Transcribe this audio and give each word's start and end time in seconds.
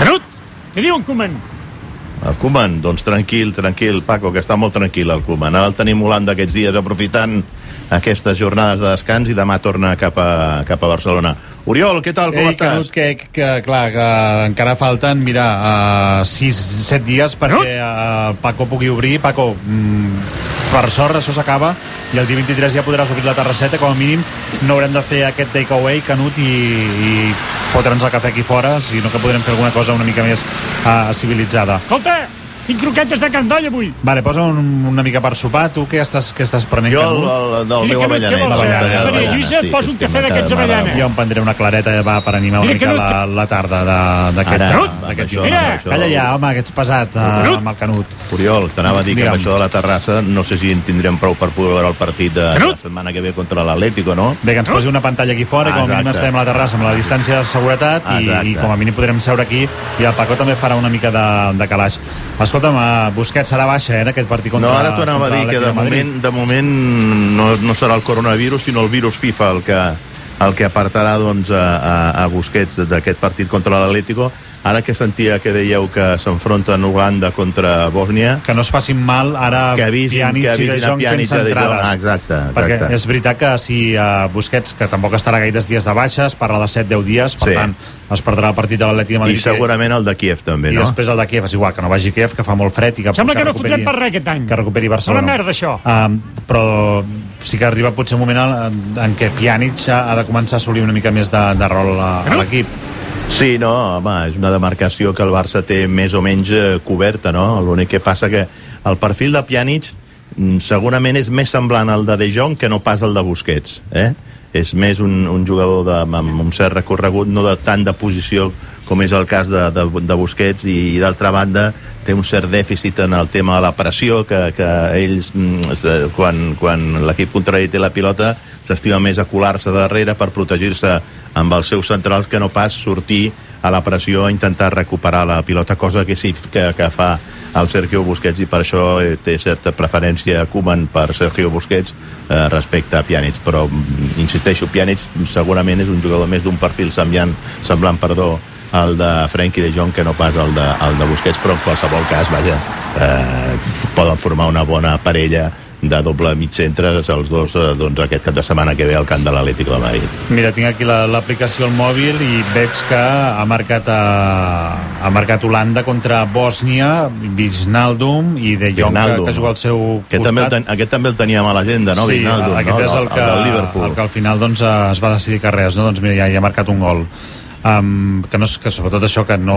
Canut, 0.00 0.24
què 0.72 0.80
diu 0.80 0.94
en 0.96 1.02
Koeman? 1.04 1.34
El 2.24 2.36
Koeman, 2.40 2.78
doncs 2.80 3.04
tranquil, 3.04 3.50
tranquil, 3.52 4.00
Paco, 4.04 4.30
que 4.32 4.40
està 4.40 4.56
molt 4.56 4.72
tranquil 4.72 5.12
el 5.12 5.20
Koeman. 5.26 5.56
Ara 5.56 5.68
el 5.68 5.76
tenim 5.76 6.00
Holanda 6.00 6.32
aquests 6.32 6.56
dies 6.56 6.76
aprofitant 6.76 7.42
aquestes 7.92 8.38
jornades 8.38 8.80
de 8.80 8.88
descans 8.94 9.28
i 9.28 9.36
demà 9.36 9.58
torna 9.60 9.92
cap 10.00 10.16
a, 10.22 10.30
cap 10.64 10.80
a 10.80 10.90
Barcelona. 10.92 11.34
Oriol, 11.68 12.00
què 12.00 12.14
tal, 12.16 12.32
com 12.32 12.40
Ei, 12.46 12.54
estàs? 12.54 12.78
Canut, 12.78 12.90
que, 12.94 13.28
que, 13.28 13.48
clar, 13.66 13.82
que 13.92 14.08
encara 14.48 14.76
falten, 14.80 15.20
mira, 15.26 15.46
uh, 15.60 16.24
6-7 16.24 17.04
dies 17.04 17.36
perquè 17.36 17.76
uh, 17.76 18.32
Paco 18.40 18.64
pugui 18.70 18.88
obrir. 18.88 19.18
Paco, 19.20 19.50
mm, 19.60 20.28
per 20.72 20.86
sort 20.94 21.20
això 21.20 21.36
s'acaba 21.36 21.74
i 22.14 22.22
el 22.22 22.30
dia 22.30 22.40
23 22.40 22.78
ja 22.78 22.86
podràs 22.86 23.12
obrir 23.12 23.28
la 23.28 23.36
terrasseta, 23.36 23.76
com 23.76 23.92
a 23.92 23.98
mínim 23.98 24.24
no 24.64 24.78
haurem 24.78 24.96
de 24.96 25.04
fer 25.04 25.26
aquest 25.28 25.52
takeaway, 25.52 26.00
Canut, 26.06 26.40
i, 26.40 26.48
i 26.48 27.12
fotre'ns 27.74 28.04
el 28.04 28.12
cafè 28.12 28.32
aquí 28.34 28.44
fora, 28.46 28.76
sinó 28.84 29.10
que 29.12 29.22
podrem 29.22 29.42
fer 29.46 29.54
alguna 29.54 29.72
cosa 29.74 29.96
una 29.96 30.04
mica 30.04 30.26
més 30.26 30.42
uh, 30.42 31.14
civilitzada. 31.14 31.80
Escolta, 31.84 32.18
tinc 32.66 32.80
croquetes 32.80 33.20
de 33.20 33.30
candoll 33.30 33.66
avui. 33.66 33.92
Vale, 34.02 34.22
posa 34.22 34.42
un, 34.42 34.58
una 34.90 35.02
mica 35.02 35.20
per 35.20 35.34
sopar. 35.36 35.68
Tu 35.74 35.86
què 35.90 36.00
estàs, 36.02 36.32
què 36.36 36.44
estàs 36.46 36.64
prenent, 36.70 36.92
Jo, 36.94 37.02
el, 37.02 37.24
el, 37.60 37.68
del 37.68 37.86
Mira, 37.86 37.98
meu 37.98 38.04
avellaner. 38.08 38.40
L'avellaner, 38.50 39.12
Maria 39.12 39.32
Lluïsa, 39.32 39.60
et 39.64 39.70
poso 39.72 39.90
un 39.94 39.98
cafè 40.00 40.22
d'aquests 40.26 40.52
avellana. 40.56 40.94
Jo 40.98 41.06
em 41.10 41.14
prendré 41.18 41.40
una 41.44 41.54
clareta 41.54 41.96
va, 42.06 42.18
per 42.24 42.34
animar 42.38 42.60
una 42.64 42.72
mica 42.74 42.92
la, 42.92 43.26
la 43.26 43.46
tarda 43.50 43.82
de- 43.84 44.32
d'aquest 44.36 45.26
això, 45.26 45.42
Mira. 45.44 45.80
Calla 45.84 46.08
ja, 46.10 46.26
home, 46.34 46.52
que 46.54 46.62
ets 46.64 46.72
pesat 46.74 47.12
Canut. 47.14 47.58
amb 47.58 47.68
el 47.72 47.76
Canut. 47.76 48.06
Oriol, 48.32 48.70
t'anava 48.74 49.00
a 49.00 49.02
dir 49.06 49.16
que 49.16 49.26
amb 49.28 49.36
això 49.38 49.54
de 49.54 49.60
la 49.64 49.68
terrassa 49.68 50.20
no 50.22 50.44
sé 50.44 50.58
si 50.58 50.70
en 50.72 50.82
tindrem 50.86 51.18
prou 51.18 51.34
per 51.38 51.50
poder 51.54 51.74
veure 51.74 51.88
el 51.88 51.98
partit 51.98 52.34
de, 52.34 52.46
la 52.60 52.76
setmana 52.76 53.12
que 53.12 53.20
ve 53.20 53.32
contra 53.32 53.64
l'Atlético, 53.64 54.14
no? 54.14 54.36
Bé, 54.42 54.52
que 54.54 54.60
ens 54.64 54.70
posi 54.70 54.88
una 54.88 55.00
pantalla 55.00 55.32
aquí 55.32 55.44
fora 55.44 55.70
i 55.70 55.72
com 55.72 55.84
a 55.84 55.86
mínim 55.96 56.10
estem 56.12 56.34
a 56.34 56.42
la 56.42 56.46
terrassa 56.52 56.76
amb 56.78 56.86
la 56.86 56.94
distància 56.94 57.40
de 57.40 57.44
seguretat 57.44 58.06
i 58.44 58.54
com 58.58 58.70
a 58.70 58.76
mínim 58.80 58.94
podrem 58.94 59.20
seure 59.20 59.42
aquí 59.42 59.66
i 60.00 60.04
el 60.04 60.14
Paco 60.14 60.36
també 60.36 60.56
farà 60.56 60.76
una 60.78 60.88
mica 60.92 61.10
de, 61.10 61.24
de 61.58 61.68
calaix. 61.68 61.98
Escolta'm, 62.50 62.74
uh, 62.74 63.12
Busquets 63.14 63.46
serà 63.52 63.62
baixa 63.62 63.92
eh, 63.94 64.00
en 64.02 64.08
aquest 64.10 64.26
partit 64.26 64.50
contra 64.50 64.66
No, 64.66 64.74
ara 64.74 64.96
t'ho 64.96 65.04
anava 65.04 65.28
a 65.28 65.30
dir, 65.30 65.44
que 65.46 65.60
de 65.62 65.68
moment, 65.70 66.08
de 66.18 66.30
moment 66.34 66.70
no, 67.36 67.44
no 67.62 67.76
serà 67.78 67.94
el 67.94 68.02
coronavirus, 68.02 68.64
sinó 68.66 68.82
el 68.82 68.88
virus 68.90 69.20
FIFA 69.22 69.50
el 69.54 69.60
que, 69.62 69.76
el 70.48 70.56
que 70.58 70.66
apartarà 70.66 71.12
doncs, 71.22 71.52
a, 71.54 71.62
a, 71.78 71.92
a 72.24 72.26
Busquets 72.32 72.80
d'aquest 72.90 73.22
partit 73.22 73.46
contra 73.46 73.78
l'Atlético. 73.78 74.32
Ara 74.62 74.82
que 74.84 74.92
sentia 74.94 75.38
que 75.40 75.54
dèieu 75.56 75.86
que 75.88 76.18
s'enfronten 76.20 76.84
Uganda 76.84 77.30
contra 77.32 77.88
Bòsnia, 77.88 78.42
que 78.44 78.52
no 78.52 78.60
es 78.60 78.68
facin 78.68 78.98
mal 79.00 79.32
ara 79.34 79.72
Que 79.74 79.86
avisin- 79.86 80.20
Pjanic 80.20 80.44
que 80.56 80.64
i 80.64 80.66
De 80.68 80.80
Jong 80.82 81.00
fent 81.00 81.20
i 81.22 81.24
centrades. 81.24 81.78
Ah, 81.82 81.94
exacte, 81.94 82.34
Perquè 82.52 82.74
exacte. 82.74 82.94
és 82.94 83.06
veritat 83.08 83.38
que 83.40 83.52
si 83.58 83.78
uh, 83.96 84.28
Busquets, 84.34 84.74
que 84.76 84.86
tampoc 84.86 85.14
estarà 85.16 85.40
gaires 85.40 85.66
dies 85.66 85.82
de 85.88 85.94
baixes, 85.96 86.36
parla 86.36 86.58
de 86.60 86.68
7-10 86.68 87.04
dies, 87.08 87.36
per 87.40 87.48
Sí. 87.48 87.54
tant 87.54 87.74
es 88.12 88.22
perdrà 88.26 88.50
el 88.50 88.54
partit 88.54 88.78
de 88.78 88.84
l'Atlètic 88.84 89.08
de 89.08 89.14
i 89.14 89.18
Madrid. 89.18 89.40
segurament 89.40 89.92
el 89.96 90.04
de 90.04 90.14
Kiev 90.16 90.42
també, 90.44 90.72
I 90.72 90.74
no? 90.74 90.80
després 90.82 91.08
el 91.08 91.16
de 91.16 91.26
Kiev 91.26 91.44
és 91.46 91.54
igual, 91.54 91.72
que 91.72 91.80
no 91.80 91.88
vagi 91.88 92.08
a 92.10 92.12
Kiev, 92.12 92.34
que 92.36 92.44
fa 92.44 92.54
molt 92.54 92.74
fred 92.74 92.98
i 92.98 93.02
que, 93.04 93.14
Sembla 93.14 93.34
que 93.34 93.44
no 93.44 93.52
recuperi- 93.52 93.70
fotrem 93.70 93.84
per 93.86 93.94
res 93.96 94.08
aquest 94.10 94.28
any. 94.28 94.46
Que 94.46 94.56
recuperi 94.56 94.88
Barcelona. 94.88 95.22
Una 95.24 95.32
merda, 95.38 95.50
això. 95.52 95.78
Um, 95.86 96.20
però 96.46 97.02
sí 97.40 97.56
que 97.56 97.64
arriba 97.64 97.92
potser 97.92 98.16
un 98.16 98.20
moment 98.26 98.38
en, 98.44 98.98
en 98.98 99.16
què 99.16 99.30
Pjanic 99.30 99.88
ha, 99.88 100.12
ha 100.12 100.16
de 100.16 100.26
començar 100.26 100.54
a 100.54 100.60
assolir 100.60 100.82
una 100.82 100.92
mica 100.92 101.10
més 101.10 101.30
de, 101.30 101.54
de 101.56 101.68
rol 101.68 101.98
a, 101.98 102.24
a 102.28 102.36
l'equip. 102.36 102.66
Sí, 103.30 103.56
no, 103.58 103.70
home, 103.96 104.12
és 104.28 104.36
una 104.36 104.50
demarcació 104.52 105.14
que 105.16 105.22
el 105.24 105.30
Barça 105.32 105.62
té 105.64 105.84
més 105.88 106.12
o 106.12 106.20
menys 106.20 106.50
eh, 106.52 106.64
coberta, 106.84 107.32
no? 107.32 107.44
L'únic 107.64 107.94
que 107.94 108.00
passa 108.04 108.28
que 108.28 108.42
el 108.44 108.98
perfil 109.00 109.32
de 109.32 109.42
Pjanic 109.48 109.86
mm, 110.36 110.58
segurament 110.66 111.16
és 111.16 111.30
més 111.32 111.48
semblant 111.48 111.88
al 111.88 112.04
de 112.08 112.18
De 112.20 112.28
Jong 112.34 112.58
que 112.60 112.68
no 112.68 112.82
pas 112.84 113.00
al 113.06 113.16
de 113.16 113.24
Busquets, 113.24 113.80
eh? 113.96 114.10
És 114.52 114.74
més 114.74 115.00
un, 115.00 115.24
un 115.30 115.46
jugador 115.46 115.86
de, 115.86 115.96
amb 116.04 116.42
un 116.42 116.50
cert 116.52 116.74
recorregut, 116.82 117.30
no 117.30 117.46
de 117.46 117.54
tant 117.64 117.86
de 117.86 117.94
posició 117.96 118.50
com 118.90 119.00
és 119.06 119.12
el 119.14 119.22
cas 119.30 119.46
de, 119.46 119.68
de, 119.70 119.84
de 120.02 120.14
Busquets 120.18 120.64
i, 120.66 120.98
d'altra 120.98 121.30
banda 121.30 121.68
té 122.02 122.10
un 122.16 122.24
cert 122.26 122.50
dèficit 122.50 122.98
en 123.04 123.14
el 123.14 123.28
tema 123.30 123.60
de 123.60 123.62
la 123.68 123.74
pressió 123.78 124.24
que, 124.26 124.48
que 124.56 124.66
ells 124.98 125.30
mm, 125.30 125.70
es- 125.76 125.84
quan, 126.16 126.56
quan 126.58 126.82
l'equip 127.06 127.30
contrari 127.32 127.70
té 127.70 127.78
la 127.78 127.92
pilota 127.94 128.32
s'estima 128.66 128.98
més 128.98 129.20
a 129.22 129.28
colar-se 129.30 129.70
darrere 129.70 130.16
per 130.18 130.32
protegir-se 130.34 130.96
amb 131.38 131.54
els 131.54 131.70
seus 131.70 131.86
centrals 131.86 132.26
que 132.26 132.40
no 132.42 132.48
pas 132.50 132.74
sortir 132.74 133.28
a 133.62 133.70
la 133.70 133.82
pressió 133.84 134.24
a 134.24 134.30
intentar 134.32 134.70
recuperar 134.74 135.26
la 135.28 135.42
pilota, 135.44 135.76
cosa 135.76 136.02
que 136.08 136.16
sí 136.16 136.32
que, 136.50 136.70
que 136.74 136.86
fa 136.90 137.10
el 137.60 137.68
Sergio 137.68 138.00
Busquets 138.06 138.40
i 138.40 138.46
per 138.48 138.62
això 138.64 138.84
eh, 139.04 139.18
té 139.22 139.34
certa 139.38 139.70
preferència 139.76 140.46
Koeman 140.48 140.86
per 140.90 141.10
Sergio 141.14 141.50
Busquets 141.52 141.92
eh, 141.92 142.46
respecte 142.48 142.96
a 142.96 143.02
Pjanic, 143.04 143.42
però 143.44 143.66
mm, 143.68 144.14
insisteixo, 144.22 144.66
Pjanic 144.72 145.02
segurament 145.28 145.82
és 145.84 145.90
un 145.92 146.00
jugador 146.00 146.26
més 146.30 146.42
d'un 146.46 146.56
perfil 146.62 146.88
semblant, 146.94 147.34
semblant 147.66 148.00
perdó, 148.00 148.38
el 148.72 148.96
de 148.98 149.28
Frenkie 149.28 149.62
de 149.62 149.72
Jong 149.72 149.92
que 149.92 150.04
no 150.04 150.12
pas 150.14 150.34
el 150.36 150.54
de, 150.54 150.66
el 150.88 150.98
de 150.98 151.04
Busquets, 151.10 151.38
però 151.42 151.52
en 151.56 151.64
qualsevol 151.64 152.04
cas, 152.10 152.30
vaja, 152.30 152.54
eh, 153.00 153.56
poden 153.96 154.16
formar 154.16 154.46
una 154.48 154.62
bona 154.62 154.96
parella 155.02 155.50
de 155.80 155.96
doble 156.04 156.34
mig 156.36 156.50
centre, 156.52 156.90
els 157.00 157.28
dos 157.32 157.54
eh, 157.56 157.70
doncs, 157.74 157.98
aquest 158.04 158.22
cap 158.26 158.34
de 158.36 158.42
setmana 158.44 158.74
que 158.76 158.84
ve 158.84 158.94
al 158.94 159.06
camp 159.08 159.24
de 159.24 159.32
l'Atlético 159.32 159.72
de 159.72 159.78
Madrid. 159.80 160.02
Mira, 160.28 160.50
tinc 160.52 160.66
aquí 160.68 160.84
la- 160.84 161.06
l'aplicació 161.08 161.64
al 161.64 161.72
mòbil 161.72 162.20
i 162.20 162.42
veig 162.52 162.82
que 162.90 162.98
ha 163.00 163.46
marcat, 163.48 163.88
a, 163.88 164.76
ha 165.00 165.10
marcat 165.10 165.42
Holanda 165.48 165.82
contra 165.82 166.26
Bòsnia, 166.28 167.08
Wijnaldum 167.34 168.36
i 168.36 168.56
De 168.56 168.74
Jong, 168.76 168.76
que, 168.76 168.84
Wijnaldum. 168.84 169.26
que 169.26 169.32
juga 169.34 169.48
al 169.48 169.56
seu 169.56 170.02
Aquest 170.06 170.22
també, 170.22 170.42
el 170.42 170.46
costat. 170.50 170.64
ten, 170.66 170.72
aquest 170.74 170.90
també 170.90 171.08
el 171.08 171.16
teníem 171.16 171.46
a 171.48 171.52
l'agenda, 171.56 171.94
no? 171.94 172.04
sí, 172.06 172.18
Wijnaldum, 172.20 172.56
aquest 172.60 172.78
no? 172.78 172.84
és 172.84 172.94
el 173.00 173.08
que, 173.08 173.20
el 173.24 173.30
del 173.34 173.44
Liverpool. 173.48 173.84
el 173.88 173.94
que 173.94 174.00
al 174.02 174.08
final 174.12 174.38
doncs, 174.38 174.60
es 174.92 175.02
va 175.02 175.14
decidir 175.14 175.40
que 175.40 175.50
res, 175.50 175.76
no? 175.76 175.84
doncs 175.88 176.00
mira, 176.04 176.14
ja, 176.14 176.28
ja 176.30 176.38
ha 176.38 176.44
marcat 176.44 176.68
un 176.68 176.78
gol. 176.80 177.06
Um, 177.60 178.22
que, 178.24 178.38
no, 178.40 178.46
que 178.48 178.70
sobretot 178.72 179.04
això 179.04 179.26
que 179.28 179.36
no 179.36 179.56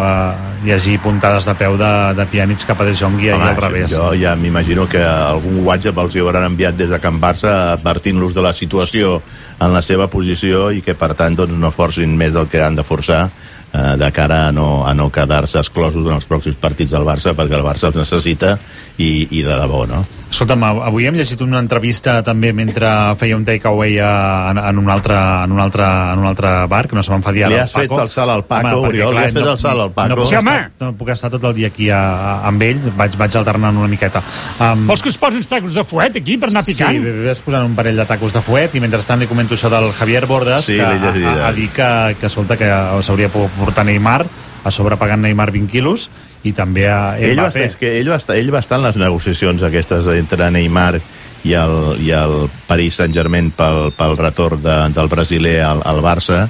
uh, 0.00 0.62
hi 0.64 0.72
hagi 0.72 0.94
puntades 1.04 1.44
de 1.44 1.52
peu 1.60 1.74
de, 1.76 1.90
de 2.16 2.24
Pjanic 2.32 2.64
cap 2.64 2.80
a 2.80 2.86
De 2.88 2.94
Jong 2.96 3.18
i, 3.20 3.28
Home, 3.28 3.44
i 3.44 3.50
al 3.50 3.58
revés. 3.60 3.92
Jo 3.92 4.06
ja 4.16 4.32
m'imagino 4.40 4.86
que 4.88 5.02
algun 5.04 5.58
WhatsApp 5.66 6.00
els 6.00 6.16
hi 6.16 6.22
hauran 6.24 6.46
enviat 6.48 6.78
des 6.78 6.88
de 6.88 7.00
Can 7.02 7.20
Barça 7.20 7.52
advertint-los 7.74 8.32
de 8.32 8.46
la 8.46 8.54
situació 8.56 9.18
en 9.60 9.76
la 9.76 9.84
seva 9.84 10.08
posició 10.08 10.70
i 10.72 10.80
que, 10.80 10.96
per 10.96 11.12
tant, 11.12 11.36
doncs, 11.42 11.52
no 11.52 11.74
forcin 11.76 12.16
més 12.16 12.32
del 12.32 12.48
que 12.48 12.64
han 12.64 12.80
de 12.80 12.86
forçar 12.88 13.26
eh, 13.28 13.96
de 14.00 14.10
cara 14.16 14.46
a 14.48 14.56
no, 14.56 14.86
a 14.88 14.96
no 14.96 15.10
quedar-se 15.12 15.60
exclosos 15.60 16.08
en 16.08 16.16
els 16.16 16.28
pròxims 16.28 16.56
partits 16.56 16.96
del 16.96 17.04
Barça 17.04 17.36
perquè 17.36 17.60
el 17.60 17.68
Barça 17.68 17.92
els 17.92 18.00
necessita 18.00 18.56
i, 18.96 19.28
i 19.28 19.44
de 19.44 19.60
debò, 19.60 19.84
no? 19.92 20.00
Escolta'm, 20.32 20.62
avui 20.64 21.04
hem 21.04 21.16
llegit 21.18 21.42
una 21.44 21.58
entrevista 21.60 22.14
també 22.24 22.54
mentre 22.56 22.88
feia 23.20 23.36
un 23.36 23.42
takeaway 23.44 23.98
en, 24.00 24.56
en, 24.62 24.78
un 24.80 24.86
altre, 24.88 25.12
en, 25.44 25.52
un 25.52 25.60
altre, 25.60 25.84
en 25.84 26.22
un 26.22 26.28
altre 26.30 26.52
bar, 26.72 26.86
que 26.88 26.96
no 26.96 27.02
se 27.04 27.12
m'enfadia 27.12 27.50
Li 27.52 27.58
ara 27.58 27.66
has 27.66 27.74
fet 27.76 27.92
el 27.92 28.08
salt 28.08 28.32
al 28.32 28.44
Paco, 28.48 28.70
perquè, 28.86 28.88
Oriol, 28.88 29.12
li 29.18 29.26
has 29.26 29.36
fet 29.36 29.50
el 29.50 29.58
salt 29.60 29.84
al 29.84 29.92
Paco. 29.92 30.14
No 30.14 30.16
puc, 30.22 30.30
Sí, 30.30 30.38
home. 30.40 30.54
estar, 30.56 30.86
no 30.86 30.94
puc 30.96 31.12
estar 31.12 31.28
tot 31.34 31.44
el 31.50 31.52
dia 31.58 31.68
aquí 31.68 31.90
a, 31.92 32.00
a, 32.00 32.32
amb 32.48 32.64
ell, 32.64 32.80
vaig, 32.96 33.18
vaig 33.20 33.36
alternant 33.42 33.82
una 33.82 33.90
miqueta. 33.92 34.24
Um, 34.56 34.86
Vols 34.88 35.04
que 35.04 35.12
us 35.12 35.20
posi 35.20 35.42
uns 35.42 35.52
tacos 35.52 35.76
de 35.76 35.84
fuet 35.84 36.16
aquí 36.22 36.38
per 36.40 36.48
anar 36.48 36.64
picant? 36.64 36.96
Sí, 36.96 37.14
ves 37.28 37.44
posant 37.44 37.68
un 37.68 37.76
parell 37.76 38.00
de 38.00 38.08
tacos 38.08 38.32
de 38.32 38.40
fuet 38.48 38.72
i 38.72 38.80
mentrestant 38.80 39.20
li 39.20 39.28
comento 39.28 39.58
això 39.58 39.68
del 39.68 39.92
Javier 40.00 40.24
Bordes 40.32 40.72
Sí, 40.72 40.80
que 40.80 40.88
ha, 40.88 41.12
ha 41.44 41.52
eh. 41.52 41.54
dit 41.60 41.76
que, 41.76 41.92
que 42.16 42.32
escolta 42.32 42.56
que 42.56 42.72
s'hauria 43.04 43.28
pogut 43.28 43.52
portar 43.60 43.84
Neymar 43.84 44.22
a 44.64 44.70
sobre 44.72 44.96
pagant 44.96 45.20
Neymar 45.26 45.50
20 45.52 45.68
quilos 45.68 46.08
i 46.42 46.52
també 46.56 46.88
a 46.90 47.16
Ell 47.18 47.36
va, 47.38 47.48
Mbappé 47.48 47.66
estar, 47.66 47.68
és 47.70 47.76
que 47.78 47.92
ell, 48.00 48.10
va 48.10 48.18
estar, 48.18 48.36
ell 48.36 48.50
va 48.52 48.62
estar 48.62 48.80
en 48.80 48.86
les 48.88 48.98
negociacions 48.98 49.62
aquestes 49.62 50.08
entre 50.16 50.50
Neymar 50.50 50.96
i 51.44 51.54
el, 51.58 51.76
i 52.02 52.10
el 52.14 52.48
Paris 52.68 52.98
Saint-Germain 53.00 53.50
pel, 53.54 53.92
pel 53.96 54.16
retorn 54.18 54.62
de, 54.62 54.76
del 54.94 55.10
brasiler 55.10 55.60
al, 55.66 55.82
al 55.86 56.02
Barça 56.02 56.44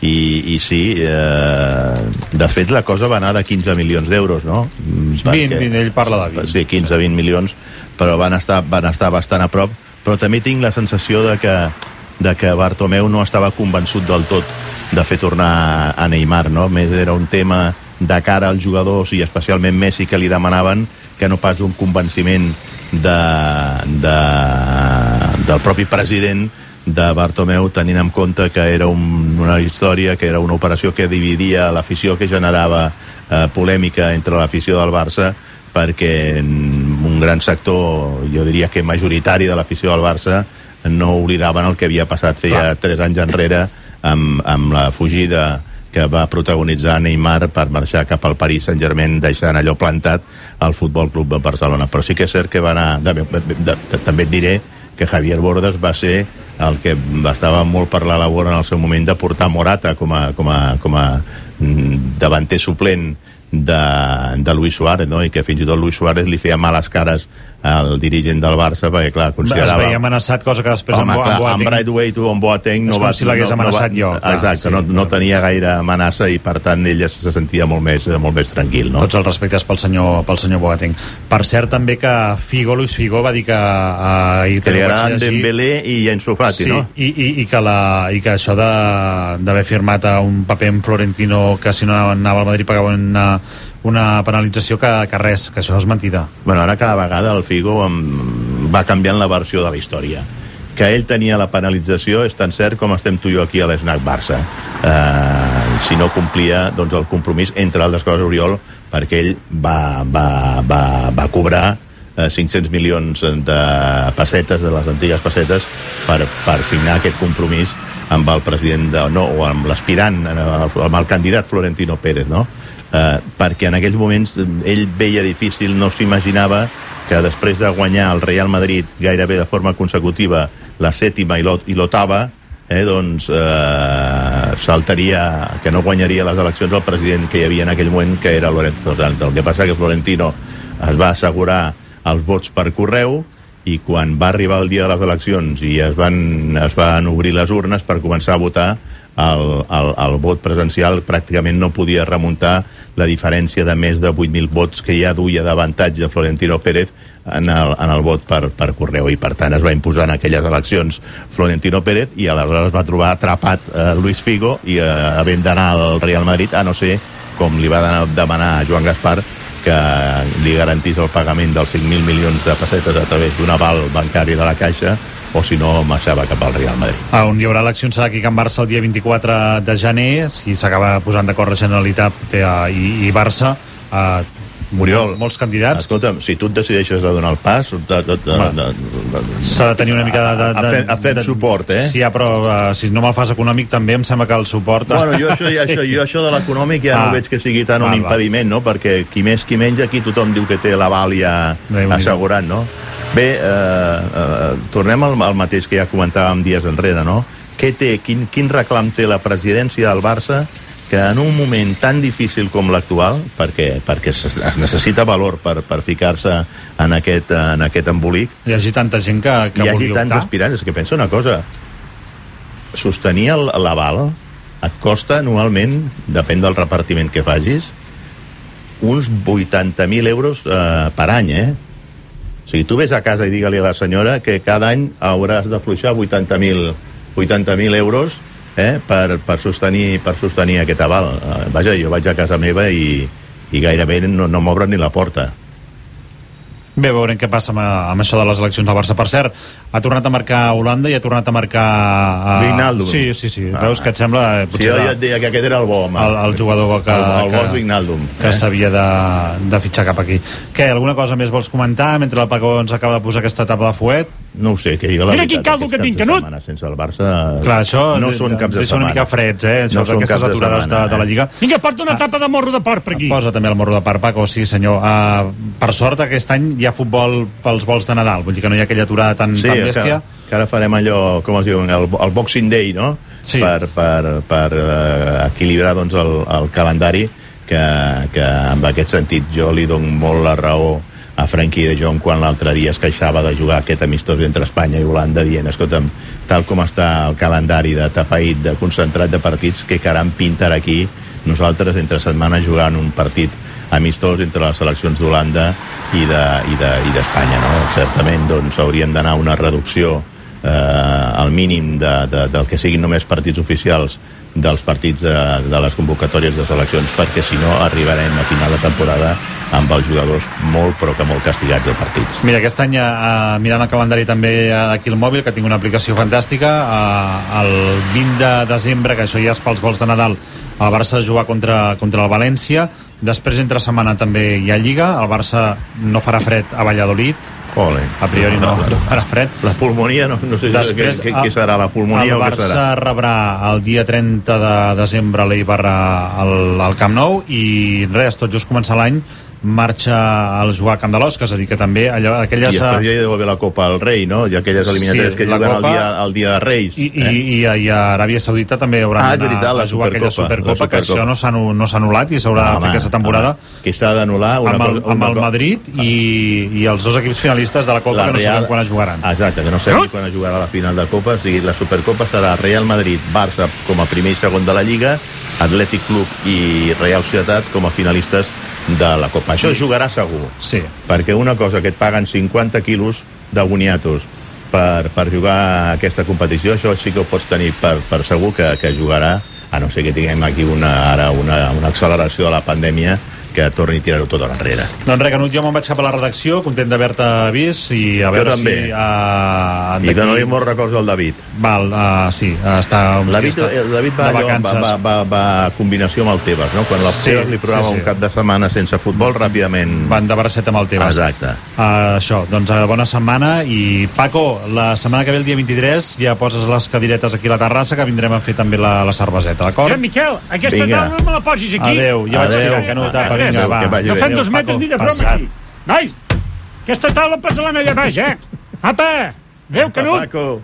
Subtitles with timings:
[0.00, 1.94] i, i sí, eh,
[2.30, 4.68] de fet la cosa va anar de 15 milions d'euros, no?
[4.78, 7.56] Mm, 20, 20, ell parla de 20 Sí, 15-20 milions,
[7.98, 11.56] però van estar, van estar bastant a prop, però també tinc la sensació de que,
[12.22, 14.46] de que Bartomeu no estava convençut del tot
[14.92, 16.68] de fer tornar a Neymar, no?
[16.72, 20.86] Més era un tema de cara als jugadors i especialment Messi que li demanaven
[21.18, 22.52] que no pas un convenciment
[22.92, 23.18] de,
[24.00, 24.16] de,
[25.48, 26.46] del propi president
[26.88, 31.08] de Bartomeu tenint en compte que era un, una història, que era una operació que
[31.08, 35.34] dividia l'afició, que generava eh, polèmica entre l'afició del Barça
[35.74, 40.44] perquè un gran sector, jo diria que majoritari de l'afició del Barça
[40.88, 42.78] no oblidaven el que havia passat feia Clar.
[42.80, 43.66] tres anys enrere
[44.02, 45.60] amb, amb la fugida
[45.92, 50.26] que va protagonitzar Neymar per marxar cap al Paris Saint-Germain deixant allò plantat
[50.64, 51.88] al Futbol Club de Barcelona.
[51.88, 52.88] Però sí que és cert que va anar...
[53.04, 54.58] De, de, de, també et diré
[54.98, 56.26] que Javier Bordes va ser
[56.58, 56.96] el que
[57.30, 60.50] estava molt per la labor en el seu moment de portar Morata com a, com
[60.50, 63.12] a, com a mm, davanter suplent
[63.50, 63.82] de,
[64.36, 65.22] de Luis Suárez, no?
[65.24, 67.28] i que fins i tot Luis Suárez li feia males cares
[67.62, 69.82] al dirigent del Barça, perquè clar, Es considerava...
[69.82, 72.18] veia amenaçat, cosa que després Home, amb, clar, amb amb Boateng...
[72.22, 73.12] O amb Boateng És no com va...
[73.16, 76.28] si l'hagués no, no amenaçat va, jo, clar, Exacte, sí, no, no tenia gaire amenaça
[76.30, 79.02] i per tant ell se sentia molt més, molt més tranquil, no?
[79.02, 80.94] Tots els respectes pel senyor, pel senyor Boateng.
[81.28, 83.58] Per cert, també que Figo, Luis Figo, va dir que...
[83.58, 86.84] I que li agraden Dembélé i Enzo Fati, sí, no?
[86.94, 87.78] i, i, i, que la,
[88.14, 92.68] i que això d'haver firmat un paper amb Florentino que si no anava al Madrid
[92.68, 93.26] pagava una,
[93.88, 96.26] una penalització que, que res, que això és mentida.
[96.44, 97.98] Bueno, ara cada vegada el Figo em,
[98.74, 100.22] va canviant la versió de la història.
[100.78, 103.66] Que ell tenia la penalització és tan cert com estem tu i jo aquí a
[103.66, 104.38] l'Snac Barça.
[104.86, 108.58] Eh, si no complia doncs, el compromís, entre altres coses, Oriol,
[108.92, 110.82] perquè ell va, va, va,
[111.14, 111.66] va cobrar
[112.18, 113.60] eh, 500 milions de
[114.16, 115.66] pessetes, de les antigues pessetes,
[116.06, 117.74] per, per signar aquest compromís
[118.14, 122.46] amb el president, de, no, o amb l'aspirant, amb el candidat Florentino Pérez, no?
[122.88, 124.32] Eh, perquè en aquells moments
[124.64, 126.62] ell veia difícil, no s'imaginava
[127.08, 130.46] que després de guanyar el Real Madrid gairebé de forma consecutiva
[130.78, 132.30] la sèptima i l'o- i l'octava,
[132.68, 137.72] eh, doncs eh, saltaria, que no guanyaria les eleccions el president que hi havia en
[137.74, 139.28] aquell moment, que era Lorenzo Santos.
[139.28, 140.32] El que passa que Florentino
[140.88, 141.74] es va assegurar
[142.08, 143.22] els vots per correu
[143.68, 147.34] i quan va arribar el dia de les eleccions i es van, es van obrir
[147.36, 148.68] les urnes per començar a votar,
[149.18, 152.62] el, el, el vot presencial pràcticament no podia remuntar
[152.98, 156.92] la diferència de més de 8.000 vots que ja duia d'avantatge Florentino Pérez
[157.26, 159.10] en el, en el vot per, per correu.
[159.10, 161.00] I per tant es va imposar en aquelles eleccions
[161.34, 165.68] Florentino Pérez i aleshores es va trobar atrapat eh, Luis Figo i eh, havent d'anar
[165.74, 166.96] al Real Madrid a no ser
[167.38, 167.82] com li va
[168.14, 169.18] demanar a Joan Gaspar
[169.62, 169.76] que
[170.44, 174.46] li garantís el pagament dels 5.000 milions de pessetes a través d'un aval bancari de
[174.46, 174.96] la Caixa
[175.34, 176.96] o si no marxava cap al Real Madrid.
[177.12, 180.30] A on hi haurà eleccions serà aquí a Can Barça el dia 24 de gener,
[180.32, 183.54] si s'acaba posant d'acord la Generalitat i, i Barça.
[183.92, 184.24] Eh,
[184.78, 185.86] Oriol, molts candidats.
[185.86, 188.64] Escolta'm, si tu et decideixes a donar el pas, de, de, de, de, de,
[189.14, 190.34] de, S'ha de tenir una mica de...
[190.36, 191.86] de, A- a de, fer- a fer de- suport, eh?
[191.88, 194.92] Sí, ja, però uh, si no me'l fas econòmic també em sembla que el suport...
[194.92, 197.06] Bueno, jo això, ja, això, jo això de l'econòmic ja Ah.
[197.06, 198.60] no veig que sigui tant Val, un impediment, no?
[198.60, 201.32] Perquè qui més qui menys aquí tothom diu que té l'aval ja
[201.70, 201.94] Déu-n'hi-do.
[201.96, 202.66] assegurat, no?
[203.14, 207.22] Bé, eh, eh, tornem al, al mateix que ja comentàvem dies enrere, no?
[207.58, 210.44] Què té, quin, quin reclam té la presidència del Barça
[210.88, 215.60] que en un moment tan difícil com l'actual, perquè, perquè es, es necessita valor per,
[215.68, 216.32] per ficar-se
[216.80, 220.14] en, aquest, en aquest embolic, Hi hagi tanta gent que, que hi hagi vulgui tants
[220.14, 220.22] optar.
[220.24, 221.42] aspirants, és que pensa una cosa
[222.72, 224.08] sostenir l'aval
[224.64, 227.70] et costa anualment, depèn del repartiment que facis
[228.80, 231.48] uns 80.000 euros eh, per any, eh?
[232.48, 235.50] O sigui, tu ves a casa i digue-li a la senyora que cada any hauràs
[235.52, 236.72] d'afluixar 80.000
[237.18, 238.20] 80.000 euros
[238.56, 241.10] eh, per, per, sostenir, per sostenir aquest aval.
[241.18, 243.02] Eh, vaja, jo vaig a casa meva i,
[243.52, 245.28] i gairebé no, no m'obren ni la porta.
[246.78, 248.94] Bé, veurem què passa amb, amb això de les eleccions al Barça.
[248.94, 249.34] Per cert,
[249.70, 251.66] ha tornat a marcar Holanda i ha tornat a marcar...
[252.38, 252.44] Uh...
[252.46, 252.86] Wijnaldum.
[252.86, 253.48] Sí, sí, sí.
[253.52, 253.60] Ah.
[253.66, 254.42] Veus que et sembla...
[254.42, 256.00] eh, Sí, Potser jo de- ja et deia que aquest era el bo, home.
[256.00, 258.06] el, el jugador que, El, el bo és que, Wijnaldum.
[258.20, 258.32] que eh?
[258.32, 258.86] s'havia de,
[259.50, 260.20] de fitxar cap aquí.
[260.56, 263.68] Què, alguna cosa més vols comentar mentre el Paco ens acaba de posar aquesta tapa
[263.72, 264.08] de fuet?
[264.38, 266.20] No ho sé, que jo la Mira veritat, quin caldo que tinc, de Canut.
[266.20, 267.06] setmana Sense el Barça...
[267.42, 268.94] Clar, això no de- són caps de deixa una setmana.
[268.94, 269.56] mica freds, eh?
[269.66, 271.08] Això, No són d'aquestes caps de aturades de, setmana, de la eh?
[271.08, 271.28] Lliga.
[271.40, 273.08] Vinga, porta una tapa de morro de porc per aquí.
[273.10, 274.78] Posa també el morro de part, Paco, sí senyor.
[274.78, 278.52] Uh, per sort aquest any hi ha futbol pels vols de Nadal, vull dir que
[278.52, 280.00] no hi ha aquella aturada tan, Sí, tan que, bèstia.
[280.28, 282.96] que ara farem allò, com es diu, el, el Boxing Day, no?
[283.22, 283.40] Sí.
[283.42, 287.08] Per, per, per uh, equilibrar doncs, el, el calendari,
[287.48, 287.64] que,
[288.12, 290.76] que en aquest sentit jo li dono molt la raó
[291.18, 294.78] a Frankie de Jong quan l'altre dia es queixava de jugar aquest amistós entre Espanya
[294.78, 295.88] i Holanda dient, escolta'm,
[296.30, 300.84] tal com està el calendari de tapaït, de concentrat de partits, que caram pintar aquí
[301.26, 303.34] nosaltres entre setmana jugant un partit
[303.70, 305.50] amistós entre les seleccions d'Holanda
[305.94, 307.56] i d'Espanya, de, i de, i no?
[307.76, 309.98] Certament, doncs, hauríem d'anar una reducció
[310.42, 313.98] eh, al mínim de, de, del que siguin només partits oficials
[314.38, 315.14] dels partits de,
[315.48, 319.16] de les convocatòries de seleccions perquè si no arribarem a final de temporada
[319.56, 322.20] amb els jugadors molt però que molt castigats de partits.
[322.28, 325.96] Mira, aquest any, uh, mirant el calendari també aquí al mòbil, que tinc una aplicació
[325.96, 327.54] fantàstica, uh, el
[327.94, 330.18] 20 de desembre, que això ja és pels vols de Nadal,
[330.58, 332.68] el Barça jugar contra, contra el València,
[333.00, 337.16] després entre setmana també hi ha Lliga, el Barça no farà fred a Valladolid,
[337.58, 337.80] Ole.
[338.00, 341.32] a priori no, no farà fred, La pulmonia, no, no sé Després, què, què, què
[341.34, 342.66] serà, la pulmonia el o què Barça serà?
[342.78, 343.14] rebrà
[343.50, 348.78] el dia 30 de desembre l'Eibar al, al Camp Nou i res, tot just començar
[348.78, 349.00] l'any
[349.42, 352.52] marxa al jugar a Camp de l'Osca, és a dir, que també allò, I aquelles...
[352.56, 354.26] després ja hi deu haver la Copa al Rei, no?
[354.26, 356.78] I aquelles eliminatòries Sí, que la juguen Copa- el, dia, el dia de Reis.
[356.78, 357.04] I, i,
[357.38, 360.54] i, a- i a Aràbia Saudita també hauran Ah, d'anar la a jugar aquella Supercopa,
[360.56, 361.00] Supercopa, la que Supercopa.
[361.00, 364.32] això no s'ha no anul·lat i s'haurà de fer aquesta temporada home, que s'ha d'anul·lar
[364.54, 365.92] amb el, amb el Madrid i,
[366.62, 369.00] i els dos equips finalistes de la Copa que no sabem quan es jugaran.
[369.12, 371.14] Exacte, que no sabem quan es jugarà la final de Copa.
[371.14, 374.62] O sigui, la Supercopa serà Real Madrid, Barça com a primer i segon de la
[374.66, 374.98] Lliga,
[375.40, 378.26] Atlètic Club i Real Societat com a finalistes
[378.76, 379.34] de la Copa.
[379.34, 380.26] Això es jugarà segur.
[380.40, 380.60] Sí.
[380.88, 384.04] Perquè una cosa que et paguen 50 quilos de boniatos
[384.52, 388.34] per, per jugar a aquesta competició, això sí que ho pots tenir per, per segur
[388.36, 389.18] que, que jugarà,
[389.50, 392.98] a no ser que tinguem aquí una, ara una, una acceleració de la pandèmia
[393.34, 394.64] que torni a tirar-ho tot enrere.
[394.86, 398.08] Doncs res, Canut, jo me'n vaig cap a la redacció, content d'haver-te vist i a
[398.08, 398.54] Jo veure també.
[398.66, 398.72] si...
[398.72, 401.14] Uh, I dono-li molts records al David.
[401.42, 402.80] Val, uh, sí, està...
[403.02, 406.22] El David, està el David va, allò, va, va, va, va a combinació amb el
[406.26, 406.64] Tebas, no?
[406.68, 407.78] Quan el Sí, li provava sí, sí.
[407.78, 409.74] un cap de setmana sense futbol, ràpidament...
[409.90, 410.96] Van de bracet amb el Tebas.
[410.96, 411.34] Exacte.
[411.56, 415.92] Uh, això, doncs uh, bona setmana i Paco, la setmana que ve el dia 23
[416.02, 418.92] ja poses les cadiretes aquí a la terrassa que vindrem a fer també la, la
[418.96, 419.72] cerveseta, d'acord?
[419.74, 420.82] Ja, Miquel, aquesta Vinga.
[420.88, 421.74] taula no me la posis aquí.
[421.78, 422.42] Adéu, ja vaig Adéu.
[422.48, 423.17] tirant, Canut, apa.
[423.18, 423.62] Vinga, va.
[423.76, 425.28] Vagi No fem dos metres ni de broma aquí.
[425.68, 425.94] Nois,
[426.62, 428.14] aquesta taula posa-la allà baix, eh?
[428.62, 428.88] Apa,
[429.50, 430.06] adéu, Canut.
[430.06, 430.40] Paco.